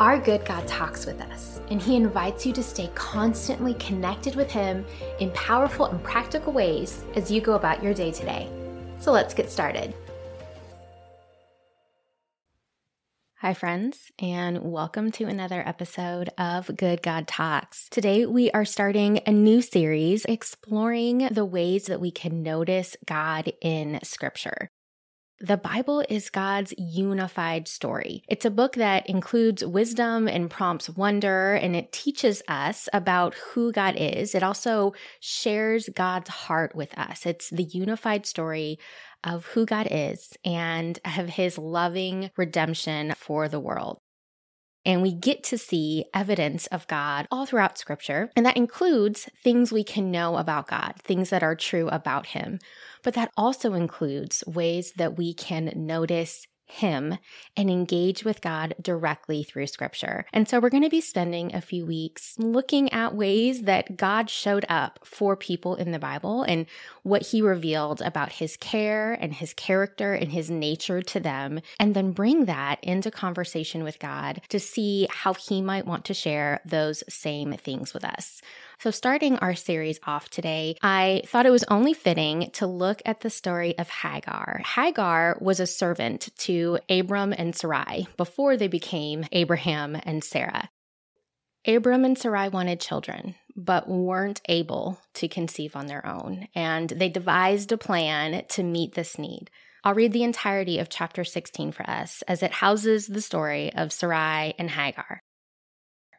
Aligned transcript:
Our 0.00 0.18
good 0.18 0.46
God 0.46 0.66
talks 0.66 1.04
with 1.04 1.20
us, 1.20 1.60
and 1.70 1.80
He 1.80 1.96
invites 1.96 2.46
you 2.46 2.52
to 2.54 2.62
stay 2.62 2.90
constantly 2.94 3.74
connected 3.74 4.34
with 4.34 4.50
Him 4.50 4.86
in 5.20 5.30
powerful 5.32 5.84
and 5.84 6.02
practical 6.02 6.50
ways 6.52 7.04
as 7.14 7.30
you 7.30 7.42
go 7.42 7.54
about 7.54 7.82
your 7.82 7.92
day 7.92 8.10
today. 8.10 8.48
So 8.98 9.12
let's 9.12 9.34
get 9.34 9.50
started. 9.50 9.94
Hi, 13.36 13.52
friends, 13.52 14.10
and 14.18 14.62
welcome 14.62 15.12
to 15.12 15.24
another 15.24 15.62
episode 15.66 16.30
of 16.38 16.74
Good 16.74 17.02
God 17.02 17.28
Talks. 17.28 17.88
Today, 17.90 18.24
we 18.24 18.50
are 18.52 18.64
starting 18.64 19.20
a 19.26 19.30
new 19.30 19.60
series 19.60 20.24
exploring 20.24 21.28
the 21.30 21.44
ways 21.44 21.84
that 21.84 22.00
we 22.00 22.10
can 22.10 22.42
notice 22.42 22.96
God 23.04 23.52
in 23.60 24.00
Scripture. 24.02 24.70
The 25.44 25.56
Bible 25.56 26.04
is 26.08 26.30
God's 26.30 26.72
unified 26.78 27.66
story. 27.66 28.22
It's 28.28 28.44
a 28.44 28.50
book 28.50 28.76
that 28.76 29.10
includes 29.10 29.64
wisdom 29.64 30.28
and 30.28 30.48
prompts 30.48 30.88
wonder, 30.88 31.54
and 31.54 31.74
it 31.74 31.90
teaches 31.90 32.44
us 32.46 32.88
about 32.92 33.34
who 33.34 33.72
God 33.72 33.96
is. 33.96 34.36
It 34.36 34.44
also 34.44 34.92
shares 35.18 35.88
God's 35.88 36.28
heart 36.30 36.76
with 36.76 36.96
us. 36.96 37.26
It's 37.26 37.50
the 37.50 37.64
unified 37.64 38.24
story 38.24 38.78
of 39.24 39.46
who 39.46 39.66
God 39.66 39.88
is 39.90 40.32
and 40.44 41.00
of 41.04 41.30
his 41.30 41.58
loving 41.58 42.30
redemption 42.36 43.12
for 43.16 43.48
the 43.48 43.58
world. 43.58 43.98
And 44.84 45.02
we 45.02 45.12
get 45.12 45.44
to 45.44 45.58
see 45.58 46.06
evidence 46.12 46.66
of 46.68 46.86
God 46.88 47.28
all 47.30 47.46
throughout 47.46 47.78
scripture. 47.78 48.30
And 48.34 48.44
that 48.44 48.56
includes 48.56 49.28
things 49.42 49.72
we 49.72 49.84
can 49.84 50.10
know 50.10 50.36
about 50.36 50.68
God, 50.68 50.94
things 50.98 51.30
that 51.30 51.42
are 51.42 51.54
true 51.54 51.88
about 51.88 52.26
him. 52.26 52.58
But 53.02 53.14
that 53.14 53.30
also 53.36 53.74
includes 53.74 54.42
ways 54.46 54.92
that 54.96 55.16
we 55.16 55.34
can 55.34 55.72
notice 55.74 56.46
him 56.72 57.18
and 57.56 57.70
engage 57.70 58.24
with 58.24 58.40
God 58.40 58.74
directly 58.80 59.42
through 59.42 59.66
scripture. 59.66 60.24
And 60.32 60.48
so 60.48 60.58
we're 60.58 60.70
going 60.70 60.82
to 60.82 60.88
be 60.88 61.00
spending 61.00 61.54
a 61.54 61.60
few 61.60 61.84
weeks 61.84 62.34
looking 62.38 62.92
at 62.92 63.14
ways 63.14 63.62
that 63.62 63.96
God 63.96 64.30
showed 64.30 64.64
up 64.68 64.98
for 65.04 65.36
people 65.36 65.76
in 65.76 65.92
the 65.92 65.98
Bible 65.98 66.42
and 66.42 66.66
what 67.02 67.26
he 67.26 67.42
revealed 67.42 68.00
about 68.00 68.32
his 68.32 68.56
care 68.56 69.12
and 69.12 69.34
his 69.34 69.52
character 69.54 70.14
and 70.14 70.32
his 70.32 70.50
nature 70.50 71.02
to 71.02 71.20
them, 71.20 71.60
and 71.78 71.94
then 71.94 72.12
bring 72.12 72.46
that 72.46 72.82
into 72.82 73.10
conversation 73.10 73.84
with 73.84 73.98
God 73.98 74.40
to 74.48 74.58
see 74.58 75.06
how 75.10 75.34
he 75.34 75.60
might 75.60 75.86
want 75.86 76.04
to 76.06 76.14
share 76.14 76.60
those 76.64 77.04
same 77.08 77.52
things 77.52 77.92
with 77.92 78.04
us. 78.04 78.40
So, 78.78 78.90
starting 78.90 79.36
our 79.38 79.54
series 79.54 80.00
off 80.06 80.28
today, 80.28 80.76
I 80.82 81.22
thought 81.26 81.46
it 81.46 81.50
was 81.50 81.64
only 81.68 81.94
fitting 81.94 82.50
to 82.54 82.66
look 82.66 83.00
at 83.04 83.20
the 83.20 83.30
story 83.30 83.78
of 83.78 83.88
Hagar. 83.88 84.60
Hagar 84.64 85.38
was 85.40 85.60
a 85.60 85.66
servant 85.66 86.28
to 86.38 86.78
Abram 86.88 87.32
and 87.36 87.54
Sarai 87.54 88.06
before 88.16 88.56
they 88.56 88.68
became 88.68 89.24
Abraham 89.32 89.96
and 90.02 90.24
Sarah. 90.24 90.68
Abram 91.66 92.04
and 92.04 92.18
Sarai 92.18 92.48
wanted 92.48 92.80
children, 92.80 93.36
but 93.54 93.88
weren't 93.88 94.40
able 94.48 94.98
to 95.14 95.28
conceive 95.28 95.76
on 95.76 95.86
their 95.86 96.04
own, 96.04 96.48
and 96.54 96.90
they 96.90 97.08
devised 97.08 97.70
a 97.70 97.78
plan 97.78 98.44
to 98.48 98.64
meet 98.64 98.94
this 98.94 99.16
need. 99.16 99.48
I'll 99.84 99.94
read 99.94 100.12
the 100.12 100.24
entirety 100.24 100.78
of 100.78 100.88
chapter 100.88 101.24
16 101.24 101.72
for 101.72 101.88
us 101.88 102.22
as 102.28 102.42
it 102.42 102.52
houses 102.52 103.06
the 103.06 103.22
story 103.22 103.72
of 103.74 103.92
Sarai 103.92 104.54
and 104.58 104.70
Hagar. 104.70 105.22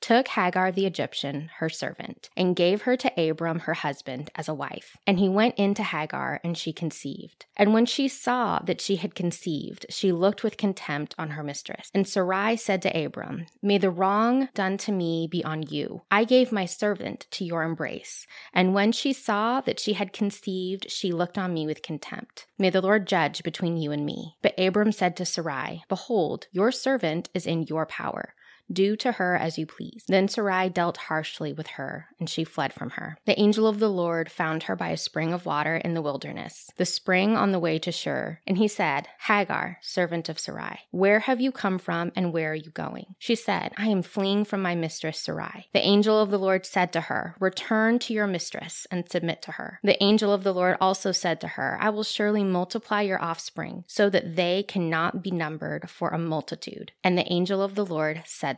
took 0.00 0.28
Hagar 0.28 0.72
the 0.72 0.86
Egyptian, 0.86 1.50
her 1.58 1.68
servant, 1.68 2.30
and 2.36 2.56
gave 2.56 2.82
her 2.82 2.96
to 2.96 3.30
Abram 3.30 3.60
her 3.60 3.74
husband 3.74 4.30
as 4.34 4.48
a 4.48 4.54
wife. 4.54 4.96
And 5.06 5.18
he 5.18 5.28
went 5.28 5.54
in 5.56 5.74
to 5.74 5.82
Hagar, 5.82 6.40
and 6.44 6.56
she 6.56 6.72
conceived. 6.72 7.46
And 7.56 7.72
when 7.72 7.86
she 7.86 8.08
saw 8.08 8.60
that 8.60 8.80
she 8.80 8.96
had 8.96 9.14
conceived, 9.14 9.86
she 9.90 10.12
looked 10.12 10.42
with 10.42 10.56
contempt 10.56 11.14
on 11.18 11.30
her 11.30 11.42
mistress. 11.42 11.90
And 11.94 12.06
Sarai 12.06 12.56
said 12.56 12.82
to 12.82 13.04
Abram, 13.04 13.46
May 13.62 13.78
the 13.78 13.90
wrong 13.90 14.48
done 14.54 14.78
to 14.78 14.92
me 14.92 15.28
be 15.30 15.44
on 15.44 15.62
you. 15.62 16.02
I 16.10 16.24
gave 16.24 16.52
my 16.52 16.66
servant 16.66 17.26
to 17.32 17.44
your 17.44 17.62
embrace. 17.62 18.26
And 18.52 18.74
when 18.74 18.92
she 18.92 19.12
saw 19.12 19.60
that 19.62 19.80
she 19.80 19.94
had 19.94 20.12
conceived, 20.12 20.90
she 20.90 21.12
looked 21.12 21.38
on 21.38 21.54
me 21.54 21.66
with 21.66 21.82
contempt. 21.82 22.46
May 22.58 22.70
the 22.70 22.80
Lord 22.80 23.06
judge 23.06 23.42
between 23.42 23.76
you 23.76 23.92
and 23.92 24.04
me. 24.04 24.36
But 24.42 24.58
Abram 24.58 24.92
said 24.92 25.16
to 25.16 25.24
Sarai, 25.24 25.82
Behold, 25.88 26.46
your 26.52 26.72
servant 26.72 27.28
is 27.34 27.46
in 27.46 27.62
your 27.64 27.86
power. 27.86 28.34
Do 28.70 28.96
to 28.96 29.12
her 29.12 29.36
as 29.36 29.58
you 29.58 29.66
please. 29.66 30.04
Then 30.08 30.28
Sarai 30.28 30.68
dealt 30.68 30.96
harshly 30.96 31.52
with 31.52 31.68
her, 31.68 32.06
and 32.20 32.28
she 32.28 32.44
fled 32.44 32.72
from 32.72 32.90
her. 32.90 33.16
The 33.26 33.38
angel 33.38 33.66
of 33.66 33.78
the 33.78 33.90
Lord 33.90 34.30
found 34.30 34.64
her 34.64 34.76
by 34.76 34.90
a 34.90 34.96
spring 34.96 35.32
of 35.32 35.46
water 35.46 35.76
in 35.76 35.94
the 35.94 36.02
wilderness, 36.02 36.70
the 36.76 36.84
spring 36.84 37.36
on 37.36 37.52
the 37.52 37.58
way 37.58 37.78
to 37.78 37.92
Shur. 37.92 38.40
And 38.46 38.58
he 38.58 38.68
said, 38.68 39.08
Hagar, 39.26 39.78
servant 39.80 40.28
of 40.28 40.38
Sarai, 40.38 40.80
where 40.90 41.20
have 41.20 41.40
you 41.40 41.50
come 41.50 41.78
from 41.78 42.12
and 42.14 42.32
where 42.32 42.52
are 42.52 42.54
you 42.54 42.70
going? 42.70 43.14
She 43.18 43.34
said, 43.34 43.72
I 43.76 43.86
am 43.86 44.02
fleeing 44.02 44.44
from 44.44 44.62
my 44.62 44.74
mistress 44.74 45.18
Sarai. 45.18 45.68
The 45.72 45.86
angel 45.86 46.20
of 46.20 46.30
the 46.30 46.38
Lord 46.38 46.66
said 46.66 46.92
to 46.92 47.02
her, 47.02 47.36
Return 47.40 47.98
to 48.00 48.12
your 48.12 48.26
mistress 48.26 48.86
and 48.90 49.10
submit 49.10 49.42
to 49.42 49.52
her. 49.52 49.80
The 49.82 50.02
angel 50.02 50.32
of 50.32 50.44
the 50.44 50.54
Lord 50.54 50.76
also 50.80 51.12
said 51.12 51.40
to 51.40 51.48
her, 51.48 51.78
I 51.80 51.90
will 51.90 52.04
surely 52.04 52.44
multiply 52.44 53.02
your 53.02 53.22
offspring, 53.22 53.84
so 53.86 54.10
that 54.10 54.36
they 54.36 54.62
cannot 54.62 55.22
be 55.22 55.30
numbered 55.30 55.88
for 55.88 56.10
a 56.10 56.18
multitude. 56.18 56.92
And 57.02 57.16
the 57.16 57.30
angel 57.32 57.62
of 57.62 57.74
the 57.74 57.86
Lord 57.86 58.22
said, 58.26 58.57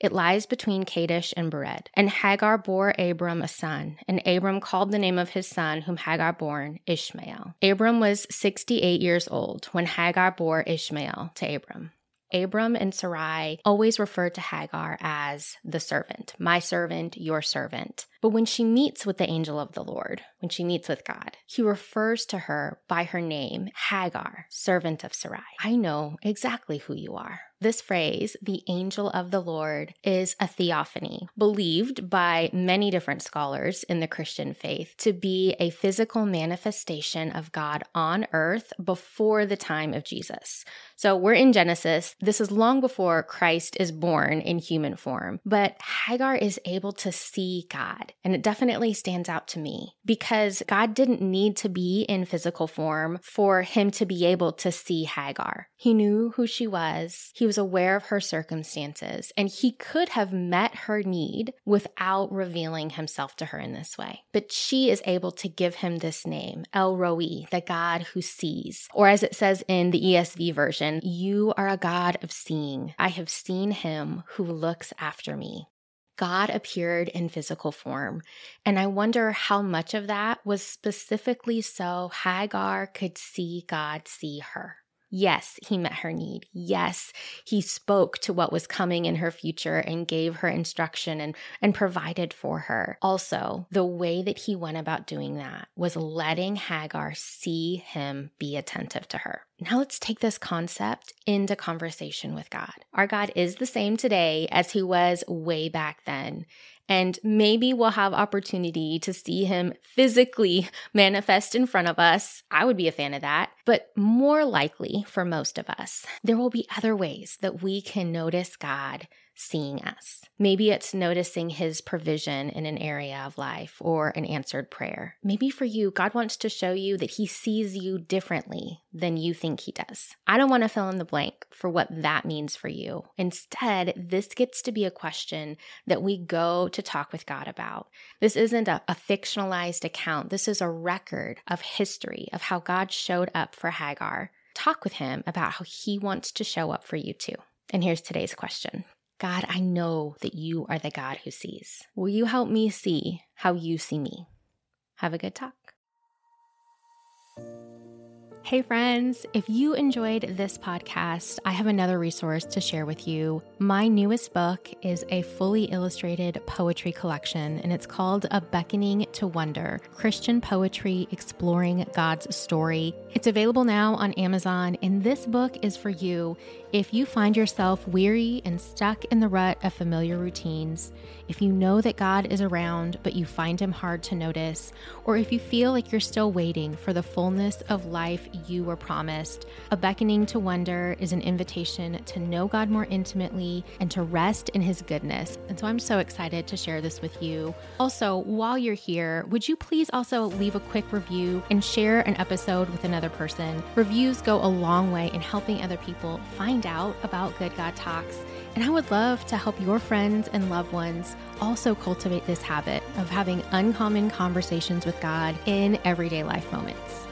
it 0.00 0.12
lies 0.12 0.46
between 0.46 0.84
Kadesh 0.84 1.32
and 1.36 1.50
Bered. 1.50 1.86
And 1.94 2.08
Hagar 2.08 2.58
bore 2.58 2.94
Abram 2.98 3.42
a 3.42 3.48
son, 3.48 3.98
and 4.06 4.26
Abram 4.26 4.60
called 4.60 4.92
the 4.92 4.98
name 4.98 5.18
of 5.18 5.30
his 5.30 5.46
son, 5.46 5.82
whom 5.82 5.96
Hagar 5.96 6.32
bore, 6.32 6.76
Ishmael. 6.86 7.54
Abram 7.62 8.00
was 8.00 8.26
68 8.30 9.00
years 9.00 9.28
old 9.28 9.66
when 9.66 9.86
Hagar 9.86 10.32
bore 10.32 10.62
Ishmael 10.62 11.30
to 11.36 11.54
Abram. 11.54 11.92
Abram 12.32 12.74
and 12.74 12.94
Sarai 12.94 13.60
always 13.64 13.98
referred 13.98 14.34
to 14.34 14.40
Hagar 14.40 14.98
as 15.00 15.56
the 15.64 15.80
servant, 15.80 16.34
my 16.38 16.58
servant, 16.58 17.16
your 17.16 17.40
servant. 17.40 18.06
But 18.26 18.30
when 18.32 18.44
she 18.44 18.64
meets 18.64 19.06
with 19.06 19.18
the 19.18 19.30
angel 19.30 19.60
of 19.60 19.74
the 19.74 19.84
Lord, 19.84 20.20
when 20.40 20.48
she 20.48 20.64
meets 20.64 20.88
with 20.88 21.04
God, 21.04 21.36
he 21.46 21.62
refers 21.62 22.26
to 22.26 22.38
her 22.38 22.80
by 22.88 23.04
her 23.04 23.20
name, 23.20 23.68
Hagar, 23.88 24.46
servant 24.50 25.04
of 25.04 25.14
Sarai. 25.14 25.44
I 25.60 25.76
know 25.76 26.16
exactly 26.24 26.78
who 26.78 26.96
you 26.96 27.14
are. 27.14 27.42
This 27.58 27.80
phrase, 27.80 28.36
the 28.42 28.62
angel 28.68 29.08
of 29.10 29.30
the 29.30 29.40
Lord, 29.40 29.94
is 30.04 30.36
a 30.38 30.46
theophany, 30.46 31.26
believed 31.38 32.10
by 32.10 32.50
many 32.52 32.90
different 32.90 33.22
scholars 33.22 33.82
in 33.84 34.00
the 34.00 34.06
Christian 34.06 34.52
faith 34.52 34.94
to 34.98 35.14
be 35.14 35.56
a 35.58 35.70
physical 35.70 36.26
manifestation 36.26 37.30
of 37.30 37.52
God 37.52 37.82
on 37.94 38.26
earth 38.34 38.74
before 38.82 39.46
the 39.46 39.56
time 39.56 39.94
of 39.94 40.04
Jesus. 40.04 40.66
So 40.96 41.16
we're 41.16 41.32
in 41.32 41.54
Genesis. 41.54 42.14
This 42.20 42.42
is 42.42 42.50
long 42.50 42.82
before 42.82 43.22
Christ 43.22 43.78
is 43.80 43.90
born 43.90 44.42
in 44.42 44.58
human 44.58 44.96
form, 44.96 45.40
but 45.46 45.80
Hagar 45.80 46.36
is 46.36 46.60
able 46.66 46.92
to 46.92 47.10
see 47.10 47.66
God. 47.70 48.12
And 48.24 48.34
it 48.34 48.42
definitely 48.42 48.92
stands 48.92 49.28
out 49.28 49.46
to 49.48 49.60
me 49.60 49.94
because 50.04 50.62
God 50.66 50.94
didn't 50.94 51.20
need 51.20 51.56
to 51.58 51.68
be 51.68 52.04
in 52.08 52.24
physical 52.24 52.66
form 52.66 53.20
for 53.22 53.62
him 53.62 53.90
to 53.92 54.06
be 54.06 54.26
able 54.26 54.52
to 54.54 54.72
see 54.72 55.04
Hagar. 55.04 55.68
He 55.76 55.94
knew 55.94 56.32
who 56.34 56.46
she 56.46 56.66
was, 56.66 57.30
he 57.34 57.46
was 57.46 57.56
aware 57.56 57.94
of 57.94 58.06
her 58.06 58.20
circumstances, 58.20 59.32
and 59.36 59.48
he 59.48 59.72
could 59.72 60.08
have 60.10 60.32
met 60.32 60.74
her 60.74 61.02
need 61.02 61.52
without 61.64 62.32
revealing 62.32 62.90
himself 62.90 63.36
to 63.36 63.46
her 63.46 63.58
in 63.58 63.74
this 63.74 63.96
way. 63.96 64.22
But 64.32 64.50
she 64.50 64.90
is 64.90 65.02
able 65.04 65.30
to 65.32 65.48
give 65.48 65.76
him 65.76 65.98
this 65.98 66.26
name, 66.26 66.64
El 66.72 66.96
Roi, 66.96 67.46
the 67.50 67.62
God 67.64 68.02
who 68.02 68.22
sees. 68.22 68.88
Or 68.92 69.08
as 69.08 69.22
it 69.22 69.36
says 69.36 69.62
in 69.68 69.92
the 69.92 70.02
ESV 70.02 70.54
version, 70.54 71.00
you 71.04 71.54
are 71.56 71.68
a 71.68 71.76
God 71.76 72.18
of 72.22 72.32
seeing. 72.32 72.94
I 72.98 73.08
have 73.08 73.28
seen 73.28 73.70
him 73.70 74.24
who 74.30 74.42
looks 74.42 74.92
after 74.98 75.36
me. 75.36 75.68
God 76.16 76.50
appeared 76.50 77.08
in 77.08 77.28
physical 77.28 77.72
form. 77.72 78.22
And 78.64 78.78
I 78.78 78.86
wonder 78.86 79.32
how 79.32 79.62
much 79.62 79.94
of 79.94 80.06
that 80.06 80.44
was 80.44 80.62
specifically 80.62 81.60
so 81.60 82.10
Hagar 82.24 82.86
could 82.86 83.18
see 83.18 83.64
God 83.68 84.08
see 84.08 84.40
her. 84.40 84.76
Yes, 85.08 85.58
he 85.66 85.78
met 85.78 85.92
her 85.92 86.12
need. 86.12 86.46
Yes, 86.52 87.12
he 87.44 87.60
spoke 87.60 88.18
to 88.18 88.32
what 88.32 88.52
was 88.52 88.66
coming 88.66 89.04
in 89.04 89.16
her 89.16 89.30
future 89.30 89.78
and 89.78 90.06
gave 90.06 90.36
her 90.36 90.48
instruction 90.48 91.20
and, 91.20 91.36
and 91.62 91.74
provided 91.74 92.34
for 92.34 92.58
her. 92.60 92.98
Also, 93.00 93.66
the 93.70 93.84
way 93.84 94.22
that 94.22 94.38
he 94.38 94.56
went 94.56 94.76
about 94.76 95.06
doing 95.06 95.36
that 95.36 95.68
was 95.76 95.96
letting 95.96 96.56
Hagar 96.56 97.14
see 97.14 97.76
him 97.76 98.30
be 98.38 98.56
attentive 98.56 99.06
to 99.08 99.18
her. 99.18 99.42
Now 99.58 99.78
let's 99.78 99.98
take 99.98 100.20
this 100.20 100.36
concept 100.36 101.14
into 101.26 101.56
conversation 101.56 102.34
with 102.34 102.50
God. 102.50 102.74
Our 102.92 103.06
God 103.06 103.32
is 103.34 103.56
the 103.56 103.64
same 103.64 103.96
today 103.96 104.46
as 104.50 104.72
he 104.72 104.82
was 104.82 105.24
way 105.26 105.70
back 105.70 106.04
then. 106.04 106.44
And 106.90 107.18
maybe 107.24 107.72
we'll 107.72 107.90
have 107.90 108.12
opportunity 108.12 108.98
to 109.00 109.14
see 109.14 109.44
him 109.44 109.72
physically 109.82 110.68
manifest 110.94 111.54
in 111.54 111.66
front 111.66 111.88
of 111.88 111.98
us. 111.98 112.42
I 112.50 112.66
would 112.66 112.76
be 112.76 112.86
a 112.86 112.92
fan 112.92 113.14
of 113.14 113.22
that. 113.22 113.50
But 113.64 113.90
more 113.96 114.44
likely 114.44 115.06
for 115.08 115.24
most 115.24 115.56
of 115.58 115.70
us, 115.70 116.04
there 116.22 116.36
will 116.36 116.50
be 116.50 116.68
other 116.76 116.94
ways 116.94 117.38
that 117.40 117.62
we 117.62 117.80
can 117.80 118.12
notice 118.12 118.56
God 118.56 119.08
seeing 119.36 119.82
us. 119.82 120.22
Maybe 120.38 120.70
it's 120.70 120.94
noticing 120.94 121.50
his 121.50 121.80
provision 121.80 122.48
in 122.50 122.66
an 122.66 122.78
area 122.78 123.22
of 123.26 123.38
life 123.38 123.76
or 123.80 124.08
an 124.16 124.24
answered 124.24 124.70
prayer. 124.70 125.16
Maybe 125.22 125.50
for 125.50 125.64
you, 125.66 125.90
God 125.90 126.14
wants 126.14 126.36
to 126.38 126.48
show 126.48 126.72
you 126.72 126.96
that 126.96 127.12
he 127.12 127.26
sees 127.26 127.76
you 127.76 127.98
differently 127.98 128.80
than 128.92 129.16
you 129.16 129.34
think 129.34 129.60
he 129.60 129.72
does. 129.72 130.16
I 130.26 130.38
don't 130.38 130.50
want 130.50 130.62
to 130.62 130.68
fill 130.68 130.88
in 130.88 130.98
the 130.98 131.04
blank 131.04 131.46
for 131.50 131.68
what 131.68 131.88
that 131.90 132.24
means 132.24 132.56
for 132.56 132.68
you. 132.68 133.04
Instead, 133.18 133.92
this 133.96 134.28
gets 134.28 134.62
to 134.62 134.72
be 134.72 134.84
a 134.84 134.90
question 134.90 135.58
that 135.86 136.02
we 136.02 136.18
go 136.18 136.68
to 136.68 136.82
talk 136.82 137.12
with 137.12 137.26
God 137.26 137.46
about. 137.46 137.88
This 138.20 138.36
isn't 138.36 138.68
a, 138.68 138.82
a 138.88 138.94
fictionalized 138.94 139.84
account, 139.84 140.30
this 140.30 140.48
is 140.48 140.60
a 140.60 140.70
record 140.70 141.40
of 141.46 141.60
history 141.60 142.28
of 142.32 142.42
how 142.42 142.58
God 142.58 142.90
showed 142.90 143.30
up 143.34 143.54
for 143.54 143.70
Hagar. 143.70 144.30
Talk 144.54 144.84
with 144.84 144.94
him 144.94 145.22
about 145.26 145.52
how 145.52 145.64
he 145.66 145.98
wants 145.98 146.32
to 146.32 146.44
show 146.44 146.70
up 146.70 146.84
for 146.84 146.96
you 146.96 147.12
too. 147.12 147.34
And 147.70 147.84
here's 147.84 148.00
today's 148.00 148.34
question 148.34 148.84
God, 149.18 149.46
I 149.48 149.60
know 149.60 150.14
that 150.20 150.34
you 150.34 150.66
are 150.68 150.78
the 150.78 150.90
God 150.90 151.18
who 151.24 151.30
sees. 151.30 151.82
Will 151.94 152.10
you 152.10 152.26
help 152.26 152.50
me 152.50 152.68
see 152.68 153.22
how 153.34 153.54
you 153.54 153.78
see 153.78 153.98
me? 153.98 154.26
Have 154.96 155.14
a 155.14 155.18
good 155.18 155.34
talk. 155.34 155.54
Hey, 158.46 158.62
friends, 158.62 159.26
if 159.34 159.48
you 159.48 159.74
enjoyed 159.74 160.36
this 160.36 160.56
podcast, 160.56 161.40
I 161.44 161.50
have 161.50 161.66
another 161.66 161.98
resource 161.98 162.44
to 162.44 162.60
share 162.60 162.86
with 162.86 163.08
you. 163.08 163.42
My 163.58 163.88
newest 163.88 164.32
book 164.32 164.70
is 164.82 165.04
a 165.08 165.22
fully 165.22 165.64
illustrated 165.64 166.40
poetry 166.46 166.92
collection, 166.92 167.58
and 167.58 167.72
it's 167.72 167.86
called 167.86 168.26
A 168.30 168.40
Beckoning 168.40 169.04
to 169.14 169.26
Wonder 169.26 169.80
Christian 169.92 170.40
Poetry 170.40 171.08
Exploring 171.10 171.86
God's 171.92 172.36
Story. 172.36 172.94
It's 173.14 173.26
available 173.26 173.64
now 173.64 173.96
on 173.96 174.12
Amazon, 174.12 174.76
and 174.80 175.02
this 175.02 175.26
book 175.26 175.56
is 175.64 175.76
for 175.76 175.90
you 175.90 176.36
if 176.76 176.92
you 176.92 177.06
find 177.06 177.38
yourself 177.38 177.88
weary 177.88 178.42
and 178.44 178.60
stuck 178.60 179.06
in 179.06 179.18
the 179.18 179.28
rut 179.28 179.56
of 179.64 179.72
familiar 179.72 180.18
routines, 180.18 180.92
if 181.26 181.40
you 181.40 181.50
know 181.50 181.80
that 181.80 181.96
God 181.96 182.26
is 182.30 182.42
around 182.42 182.98
but 183.02 183.14
you 183.14 183.24
find 183.24 183.58
him 183.58 183.72
hard 183.72 184.02
to 184.02 184.14
notice, 184.14 184.74
or 185.06 185.16
if 185.16 185.32
you 185.32 185.38
feel 185.38 185.72
like 185.72 185.90
you're 185.90 186.02
still 186.02 186.30
waiting 186.30 186.76
for 186.76 186.92
the 186.92 187.02
fullness 187.02 187.62
of 187.70 187.86
life 187.86 188.28
you 188.46 188.62
were 188.62 188.76
promised, 188.76 189.46
A 189.70 189.76
Beckoning 189.76 190.26
to 190.26 190.38
Wonder 190.38 190.96
is 191.00 191.14
an 191.14 191.22
invitation 191.22 192.04
to 192.04 192.20
know 192.20 192.46
God 192.46 192.68
more 192.68 192.84
intimately 192.90 193.64
and 193.80 193.90
to 193.92 194.02
rest 194.02 194.50
in 194.50 194.60
his 194.60 194.82
goodness. 194.82 195.38
And 195.48 195.58
so 195.58 195.66
I'm 195.66 195.78
so 195.78 195.98
excited 195.98 196.46
to 196.46 196.58
share 196.58 196.82
this 196.82 197.00
with 197.00 197.22
you. 197.22 197.54
Also, 197.80 198.18
while 198.18 198.58
you're 198.58 198.74
here, 198.74 199.24
would 199.30 199.48
you 199.48 199.56
please 199.56 199.88
also 199.94 200.24
leave 200.24 200.54
a 200.54 200.60
quick 200.60 200.92
review 200.92 201.42
and 201.50 201.64
share 201.64 202.00
an 202.00 202.18
episode 202.18 202.68
with 202.68 202.84
another 202.84 203.08
person? 203.08 203.62
Reviews 203.76 204.20
go 204.20 204.36
a 204.36 204.46
long 204.46 204.92
way 204.92 205.10
in 205.14 205.22
helping 205.22 205.62
other 205.62 205.78
people 205.78 206.20
find 206.36 206.65
out 206.66 206.96
about 207.02 207.38
Good 207.38 207.56
God 207.56 207.74
Talks. 207.76 208.18
And 208.54 208.64
I 208.64 208.70
would 208.70 208.90
love 208.90 209.24
to 209.26 209.36
help 209.36 209.60
your 209.60 209.78
friends 209.78 210.28
and 210.32 210.50
loved 210.50 210.72
ones 210.72 211.14
also 211.40 211.74
cultivate 211.74 212.26
this 212.26 212.42
habit 212.42 212.82
of 212.96 213.08
having 213.08 213.42
uncommon 213.52 214.10
conversations 214.10 214.84
with 214.84 215.00
God 215.00 215.36
in 215.46 215.78
everyday 215.84 216.22
life 216.22 216.50
moments. 216.52 217.06